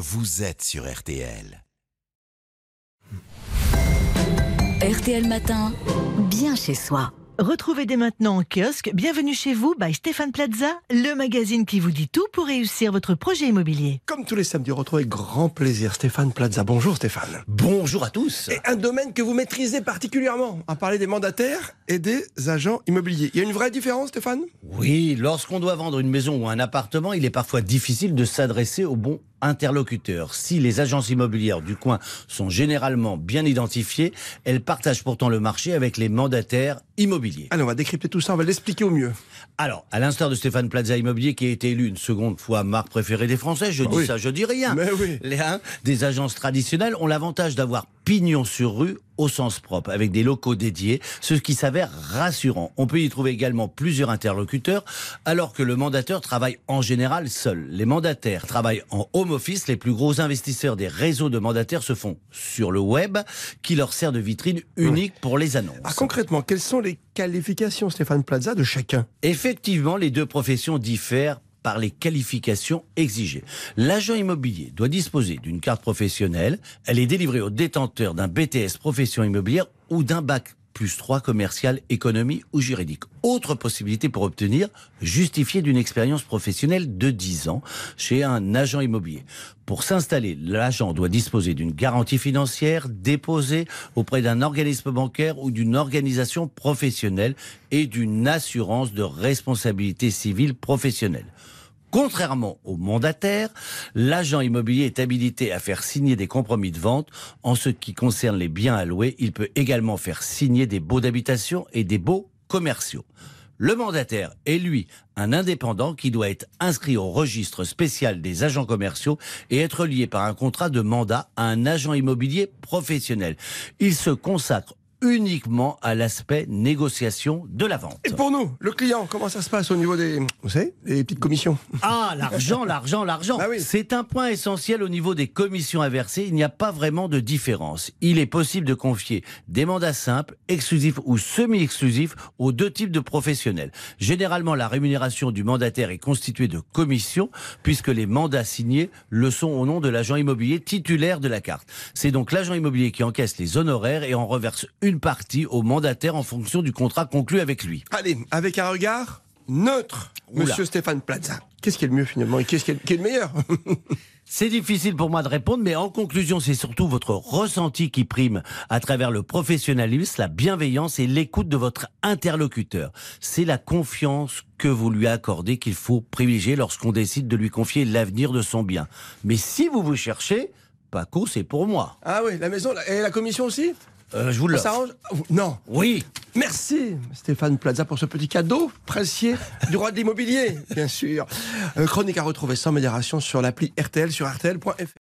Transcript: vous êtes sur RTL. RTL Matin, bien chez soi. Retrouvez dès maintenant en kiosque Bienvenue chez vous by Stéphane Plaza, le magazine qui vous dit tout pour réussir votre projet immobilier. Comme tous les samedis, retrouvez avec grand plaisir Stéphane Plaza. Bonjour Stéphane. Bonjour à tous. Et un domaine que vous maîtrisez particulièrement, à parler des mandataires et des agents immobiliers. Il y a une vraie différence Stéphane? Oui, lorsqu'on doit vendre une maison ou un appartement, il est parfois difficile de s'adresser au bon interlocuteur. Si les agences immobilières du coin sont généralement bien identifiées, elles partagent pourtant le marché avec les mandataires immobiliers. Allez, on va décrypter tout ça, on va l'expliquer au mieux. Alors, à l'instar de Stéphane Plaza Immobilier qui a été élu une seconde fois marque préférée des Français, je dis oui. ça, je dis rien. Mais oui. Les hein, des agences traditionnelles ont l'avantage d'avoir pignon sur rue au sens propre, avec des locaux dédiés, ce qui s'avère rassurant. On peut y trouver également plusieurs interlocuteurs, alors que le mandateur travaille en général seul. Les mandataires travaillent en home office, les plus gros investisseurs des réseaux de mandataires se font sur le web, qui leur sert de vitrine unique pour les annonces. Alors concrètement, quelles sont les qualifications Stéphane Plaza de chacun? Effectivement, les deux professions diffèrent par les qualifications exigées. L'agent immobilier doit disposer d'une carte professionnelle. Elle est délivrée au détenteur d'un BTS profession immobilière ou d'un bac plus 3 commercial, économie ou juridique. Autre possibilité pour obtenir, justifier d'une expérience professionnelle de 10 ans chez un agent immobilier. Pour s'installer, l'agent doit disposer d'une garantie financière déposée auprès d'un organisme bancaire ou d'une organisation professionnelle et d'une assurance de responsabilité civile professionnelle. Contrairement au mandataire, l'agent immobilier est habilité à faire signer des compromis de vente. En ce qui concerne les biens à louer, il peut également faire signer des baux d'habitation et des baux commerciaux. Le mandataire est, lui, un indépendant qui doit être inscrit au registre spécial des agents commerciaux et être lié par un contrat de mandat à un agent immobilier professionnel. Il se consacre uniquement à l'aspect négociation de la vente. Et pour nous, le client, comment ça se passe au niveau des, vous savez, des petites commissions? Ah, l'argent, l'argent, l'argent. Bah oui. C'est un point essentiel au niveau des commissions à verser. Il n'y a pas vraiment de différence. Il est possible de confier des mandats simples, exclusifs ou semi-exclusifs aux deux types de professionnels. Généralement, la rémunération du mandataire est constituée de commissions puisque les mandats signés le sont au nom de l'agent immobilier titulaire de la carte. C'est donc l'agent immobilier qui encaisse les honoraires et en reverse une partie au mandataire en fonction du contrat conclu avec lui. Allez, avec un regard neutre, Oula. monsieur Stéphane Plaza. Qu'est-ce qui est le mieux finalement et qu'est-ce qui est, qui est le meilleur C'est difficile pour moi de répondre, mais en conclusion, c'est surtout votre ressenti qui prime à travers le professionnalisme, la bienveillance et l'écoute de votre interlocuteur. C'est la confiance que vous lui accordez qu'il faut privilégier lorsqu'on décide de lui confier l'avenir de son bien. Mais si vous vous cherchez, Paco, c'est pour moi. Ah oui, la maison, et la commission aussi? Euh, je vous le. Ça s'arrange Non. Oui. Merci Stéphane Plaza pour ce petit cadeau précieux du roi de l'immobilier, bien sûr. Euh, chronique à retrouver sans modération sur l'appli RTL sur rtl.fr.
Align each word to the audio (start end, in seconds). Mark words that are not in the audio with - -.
vous 0.00 0.44
êtes 0.44 0.62
sur 0.62 0.88
RTL. 0.88 1.64
RTL 4.80 5.26
Matin, 5.26 5.72
bien 6.30 6.54
chez 6.54 6.76
soi. 6.76 7.12
Retrouvez 7.40 7.84
dès 7.84 7.96
maintenant 7.96 8.38
en 8.38 8.42
kiosque 8.42 8.90
Bienvenue 8.94 9.34
chez 9.34 9.54
vous 9.54 9.74
by 9.78 9.94
Stéphane 9.94 10.30
Plaza, 10.30 10.78
le 10.90 11.14
magazine 11.14 11.66
qui 11.66 11.80
vous 11.80 11.90
dit 11.90 12.08
tout 12.08 12.26
pour 12.32 12.46
réussir 12.46 12.92
votre 12.92 13.14
projet 13.14 13.46
immobilier. 13.46 14.00
Comme 14.06 14.24
tous 14.24 14.36
les 14.36 14.44
samedis, 14.44 14.70
retrouvez 14.70 15.02
avec 15.02 15.08
grand 15.08 15.48
plaisir 15.48 15.94
Stéphane 15.94 16.32
Plaza. 16.32 16.62
Bonjour 16.62 16.94
Stéphane. 16.94 17.42
Bonjour 17.48 18.04
à 18.04 18.10
tous. 18.10 18.50
Et 18.50 18.58
un 18.64 18.76
domaine 18.76 19.12
que 19.12 19.22
vous 19.22 19.34
maîtrisez 19.34 19.80
particulièrement, 19.80 20.60
à 20.68 20.76
parler 20.76 20.98
des 20.98 21.08
mandataires 21.08 21.72
et 21.88 21.98
des 21.98 22.24
agents 22.46 22.82
immobiliers. 22.86 23.30
Il 23.34 23.40
y 23.40 23.44
a 23.44 23.46
une 23.46 23.52
vraie 23.52 23.72
différence 23.72 24.10
Stéphane? 24.10 24.42
Oui, 24.62 25.16
lorsqu'on 25.16 25.58
doit 25.58 25.74
vendre 25.74 25.98
une 25.98 26.10
maison 26.10 26.44
ou 26.44 26.48
un 26.48 26.60
appartement, 26.60 27.12
il 27.12 27.24
est 27.24 27.30
parfois 27.30 27.62
difficile 27.62 28.14
de 28.14 28.24
s'adresser 28.24 28.84
au 28.84 28.94
bon 28.94 29.20
interlocuteur. 29.40 30.34
Si 30.34 30.60
les 30.60 30.80
agences 30.80 31.10
immobilières 31.10 31.62
du 31.62 31.76
coin 31.76 31.98
sont 32.26 32.50
généralement 32.50 33.16
bien 33.16 33.44
identifiées, 33.44 34.12
elles 34.44 34.60
partagent 34.60 35.04
pourtant 35.04 35.28
le 35.28 35.40
marché 35.40 35.72
avec 35.72 35.96
les 35.96 36.08
mandataires 36.08 36.80
immobiliers. 36.96 37.48
Allez, 37.50 37.62
on 37.62 37.66
va 37.66 37.74
décrypter 37.74 38.08
tout 38.08 38.20
ça, 38.20 38.34
on 38.34 38.36
va 38.36 38.44
l'expliquer 38.44 38.84
au 38.84 38.90
mieux. 38.90 39.12
Alors, 39.56 39.84
à 39.90 39.98
l'instar 39.98 40.30
de 40.30 40.34
Stéphane 40.34 40.68
Plaza 40.68 40.96
Immobilier 40.96 41.34
qui 41.34 41.46
a 41.46 41.50
été 41.50 41.70
élu 41.70 41.86
une 41.86 41.96
seconde 41.96 42.40
fois 42.40 42.64
marque 42.64 42.90
préférée 42.90 43.26
des 43.26 43.36
Français, 43.36 43.72
je 43.72 43.84
dis 43.84 43.96
oui. 43.96 44.06
ça, 44.06 44.16
je 44.16 44.28
dis 44.28 44.44
rien. 44.44 44.74
Mais 44.74 44.90
oui. 44.92 45.18
Les 45.22 45.38
hein, 45.38 45.60
des 45.84 46.04
agences 46.04 46.34
traditionnelles 46.34 46.94
ont 47.00 47.06
l'avantage 47.06 47.54
d'avoir 47.54 47.86
pignon 48.04 48.44
sur 48.44 48.76
rue 48.76 48.98
au 49.18 49.28
sens 49.28 49.60
propre, 49.60 49.90
avec 49.90 50.10
des 50.10 50.22
locaux 50.22 50.54
dédiés, 50.54 51.00
ce 51.20 51.34
qui 51.34 51.54
s'avère 51.54 51.90
rassurant. 51.92 52.72
On 52.76 52.86
peut 52.86 53.00
y 53.00 53.08
trouver 53.08 53.32
également 53.32 53.68
plusieurs 53.68 54.10
interlocuteurs, 54.10 54.84
alors 55.24 55.52
que 55.52 55.62
le 55.62 55.76
mandateur 55.76 56.20
travaille 56.20 56.58
en 56.68 56.80
général 56.80 57.28
seul. 57.28 57.66
Les 57.70 57.84
mandataires 57.84 58.46
travaillent 58.46 58.82
en 58.90 59.08
home 59.12 59.32
office, 59.32 59.68
les 59.68 59.76
plus 59.76 59.92
gros 59.92 60.20
investisseurs 60.20 60.76
des 60.76 60.88
réseaux 60.88 61.30
de 61.30 61.38
mandataires 61.38 61.82
se 61.82 61.94
font 61.94 62.16
sur 62.30 62.70
le 62.70 62.80
web, 62.80 63.18
qui 63.62 63.74
leur 63.74 63.92
sert 63.92 64.12
de 64.12 64.20
vitrine 64.20 64.60
unique 64.76 65.14
pour 65.20 65.38
les 65.38 65.56
annonces. 65.56 65.76
Alors 65.80 65.96
concrètement, 65.96 66.42
quelles 66.42 66.60
sont 66.60 66.80
les 66.80 66.98
qualifications 67.14 67.90
Stéphane 67.90 68.24
Plaza 68.24 68.54
de 68.54 68.64
chacun? 68.64 69.06
Effectivement, 69.22 69.96
les 69.96 70.10
deux 70.10 70.26
professions 70.26 70.78
diffèrent 70.78 71.40
par 71.68 71.76
les 71.76 71.90
qualifications 71.90 72.82
exigées. 72.96 73.44
L'agent 73.76 74.14
immobilier 74.14 74.72
doit 74.74 74.88
disposer 74.88 75.36
d'une 75.36 75.60
carte 75.60 75.82
professionnelle. 75.82 76.60
Elle 76.86 76.98
est 76.98 77.06
délivrée 77.06 77.42
au 77.42 77.50
détenteur 77.50 78.14
d'un 78.14 78.26
BTS 78.26 78.78
profession 78.80 79.22
immobilière 79.22 79.66
ou 79.90 80.02
d'un 80.02 80.22
bac 80.22 80.54
plus 80.72 80.96
3 80.96 81.20
commercial, 81.20 81.80
économie 81.90 82.42
ou 82.54 82.62
juridique. 82.62 83.02
Autre 83.22 83.54
possibilité 83.54 84.08
pour 84.08 84.22
obtenir, 84.22 84.68
justifier 85.02 85.60
d'une 85.60 85.76
expérience 85.76 86.22
professionnelle 86.22 86.96
de 86.96 87.10
10 87.10 87.50
ans 87.50 87.60
chez 87.98 88.24
un 88.24 88.54
agent 88.54 88.80
immobilier. 88.80 89.24
Pour 89.66 89.82
s'installer, 89.82 90.38
l'agent 90.40 90.94
doit 90.94 91.10
disposer 91.10 91.52
d'une 91.52 91.72
garantie 91.72 92.16
financière 92.16 92.88
déposée 92.88 93.66
auprès 93.94 94.22
d'un 94.22 94.40
organisme 94.40 94.90
bancaire 94.90 95.38
ou 95.38 95.50
d'une 95.50 95.76
organisation 95.76 96.48
professionnelle 96.48 97.34
et 97.70 97.84
d'une 97.86 98.26
assurance 98.26 98.94
de 98.94 99.02
responsabilité 99.02 100.10
civile 100.10 100.54
professionnelle. 100.54 101.26
Contrairement 101.90 102.58
au 102.64 102.76
mandataire, 102.76 103.48
l'agent 103.94 104.40
immobilier 104.40 104.84
est 104.84 104.98
habilité 104.98 105.52
à 105.52 105.58
faire 105.58 105.82
signer 105.82 106.16
des 106.16 106.26
compromis 106.26 106.70
de 106.70 106.78
vente. 106.78 107.08
En 107.42 107.54
ce 107.54 107.70
qui 107.70 107.94
concerne 107.94 108.36
les 108.36 108.48
biens 108.48 108.74
à 108.74 108.84
louer, 108.84 109.16
il 109.18 109.32
peut 109.32 109.48
également 109.54 109.96
faire 109.96 110.22
signer 110.22 110.66
des 110.66 110.80
baux 110.80 111.00
d'habitation 111.00 111.66
et 111.72 111.84
des 111.84 111.98
baux 111.98 112.28
commerciaux. 112.46 113.04
Le 113.60 113.74
mandataire 113.74 114.34
est, 114.46 114.58
lui, 114.58 114.86
un 115.16 115.32
indépendant 115.32 115.94
qui 115.94 116.12
doit 116.12 116.30
être 116.30 116.46
inscrit 116.60 116.96
au 116.96 117.10
registre 117.10 117.64
spécial 117.64 118.22
des 118.22 118.44
agents 118.44 118.64
commerciaux 118.64 119.18
et 119.50 119.58
être 119.58 119.84
lié 119.84 120.06
par 120.06 120.22
un 120.22 120.34
contrat 120.34 120.70
de 120.70 120.80
mandat 120.80 121.28
à 121.34 121.42
un 121.42 121.66
agent 121.66 121.92
immobilier 121.92 122.52
professionnel. 122.60 123.36
Il 123.80 123.96
se 123.96 124.10
consacre 124.10 124.74
uniquement 125.00 125.78
à 125.82 125.94
l'aspect 125.94 126.46
négociation 126.48 127.44
de 127.48 127.66
la 127.66 127.76
vente. 127.76 127.98
Et 128.04 128.10
pour 128.10 128.30
nous, 128.30 128.50
le 128.58 128.72
client, 128.72 129.06
comment 129.08 129.28
ça 129.28 129.42
se 129.42 129.50
passe 129.50 129.70
au 129.70 129.76
niveau 129.76 129.96
des, 129.96 130.18
vous 130.42 130.48
savez, 130.48 130.74
des 130.84 131.04
petites 131.04 131.20
commissions? 131.20 131.58
Ah, 131.82 132.14
l'argent, 132.16 132.64
l'argent, 132.64 133.04
l'argent. 133.04 133.38
Bah 133.38 133.46
oui. 133.50 133.60
C'est 133.60 133.92
un 133.92 134.04
point 134.04 134.28
essentiel 134.28 134.82
au 134.82 134.88
niveau 134.88 135.14
des 135.14 135.28
commissions 135.28 135.82
à 135.82 135.88
verser. 135.88 136.24
Il 136.26 136.34
n'y 136.34 136.42
a 136.42 136.48
pas 136.48 136.72
vraiment 136.72 137.08
de 137.08 137.20
différence. 137.20 137.92
Il 138.00 138.18
est 138.18 138.26
possible 138.26 138.66
de 138.66 138.74
confier 138.74 139.24
des 139.48 139.64
mandats 139.64 139.92
simples, 139.92 140.36
exclusifs 140.48 140.98
ou 141.04 141.18
semi-exclusifs 141.18 142.16
aux 142.38 142.52
deux 142.52 142.70
types 142.70 142.92
de 142.92 143.00
professionnels. 143.00 143.72
Généralement, 143.98 144.54
la 144.54 144.68
rémunération 144.68 145.30
du 145.30 145.44
mandataire 145.44 145.90
est 145.90 145.98
constituée 145.98 146.48
de 146.48 146.60
commissions 146.72 147.30
puisque 147.62 147.88
les 147.88 148.06
mandats 148.06 148.44
signés 148.44 148.90
le 149.10 149.30
sont 149.30 149.48
au 149.48 149.66
nom 149.66 149.80
de 149.80 149.88
l'agent 149.88 150.16
immobilier 150.16 150.60
titulaire 150.60 151.20
de 151.20 151.28
la 151.28 151.40
carte. 151.40 151.68
C'est 151.94 152.10
donc 152.10 152.32
l'agent 152.32 152.54
immobilier 152.54 152.90
qui 152.90 153.04
encaisse 153.04 153.38
les 153.38 153.56
honoraires 153.56 154.02
et 154.02 154.14
en 154.14 154.26
reverse 154.26 154.66
une 154.82 154.87
partie 154.96 155.46
au 155.46 155.62
mandataire 155.62 156.16
en 156.16 156.22
fonction 156.22 156.62
du 156.62 156.72
contrat 156.72 157.06
conclu 157.06 157.40
avec 157.40 157.64
lui. 157.64 157.84
Allez, 157.90 158.18
avec 158.30 158.58
un 158.58 158.70
regard 158.70 159.22
neutre, 159.48 160.12
Oula. 160.32 160.44
monsieur 160.44 160.64
Stéphane 160.64 161.00
Plaza. 161.00 161.40
Qu'est-ce 161.60 161.78
qui 161.78 161.84
est 161.84 161.88
le 161.88 161.94
mieux 161.94 162.04
finalement 162.04 162.38
et 162.38 162.44
qu'est-ce 162.44 162.64
qui 162.64 162.70
est, 162.70 162.84
qui 162.84 162.94
est 162.94 162.96
le 162.96 163.02
meilleur 163.02 163.32
C'est 164.30 164.50
difficile 164.50 164.94
pour 164.94 165.08
moi 165.08 165.22
de 165.22 165.28
répondre, 165.28 165.64
mais 165.64 165.74
en 165.74 165.88
conclusion, 165.88 166.38
c'est 166.38 166.52
surtout 166.52 166.86
votre 166.86 167.14
ressenti 167.14 167.90
qui 167.90 168.04
prime 168.04 168.42
à 168.68 168.78
travers 168.78 169.10
le 169.10 169.22
professionnalisme, 169.22 170.16
la 170.18 170.28
bienveillance 170.28 170.98
et 170.98 171.06
l'écoute 171.06 171.48
de 171.48 171.56
votre 171.56 171.88
interlocuteur. 172.02 172.92
C'est 173.20 173.46
la 173.46 173.56
confiance 173.56 174.42
que 174.58 174.68
vous 174.68 174.90
lui 174.90 175.06
accordez 175.06 175.56
qu'il 175.56 175.72
faut 175.74 176.02
privilégier 176.02 176.56
lorsqu'on 176.56 176.92
décide 176.92 177.26
de 177.26 177.36
lui 177.36 177.48
confier 177.48 177.86
l'avenir 177.86 178.32
de 178.32 178.42
son 178.42 178.62
bien. 178.62 178.86
Mais 179.24 179.38
si 179.38 179.68
vous 179.68 179.82
vous 179.82 179.96
cherchez, 179.96 180.50
Paco, 180.90 181.26
c'est 181.26 181.42
pour 181.42 181.66
moi. 181.66 181.96
Ah 182.02 182.20
oui, 182.24 182.38
la 182.38 182.50
maison, 182.50 182.74
et 182.86 183.00
la 183.00 183.10
commission 183.10 183.46
aussi? 183.46 183.72
Euh, 184.14 184.32
je 184.32 184.38
vous 184.38 184.48
le. 184.48 184.56
Ça 184.56 184.64
s'arrange 184.64 184.90
Non. 185.30 185.58
Oui. 185.66 186.04
Merci 186.34 186.96
Stéphane 187.14 187.58
Plaza 187.58 187.84
pour 187.84 187.98
ce 187.98 188.06
petit 188.06 188.28
cadeau 188.28 188.70
précieux 188.86 189.36
du 189.70 189.76
roi 189.76 189.90
de 189.90 189.96
l'immobilier, 189.96 190.56
bien 190.74 190.88
sûr. 190.88 191.26
Euh, 191.76 191.86
chronique 191.86 192.18
à 192.18 192.22
retrouver 192.22 192.54
sans 192.56 192.72
modération 192.72 193.18
sur 193.20 193.42
l'appli 193.42 193.72
RTL 193.78 194.12
sur 194.12 194.28
rtl.fr. 194.28 195.07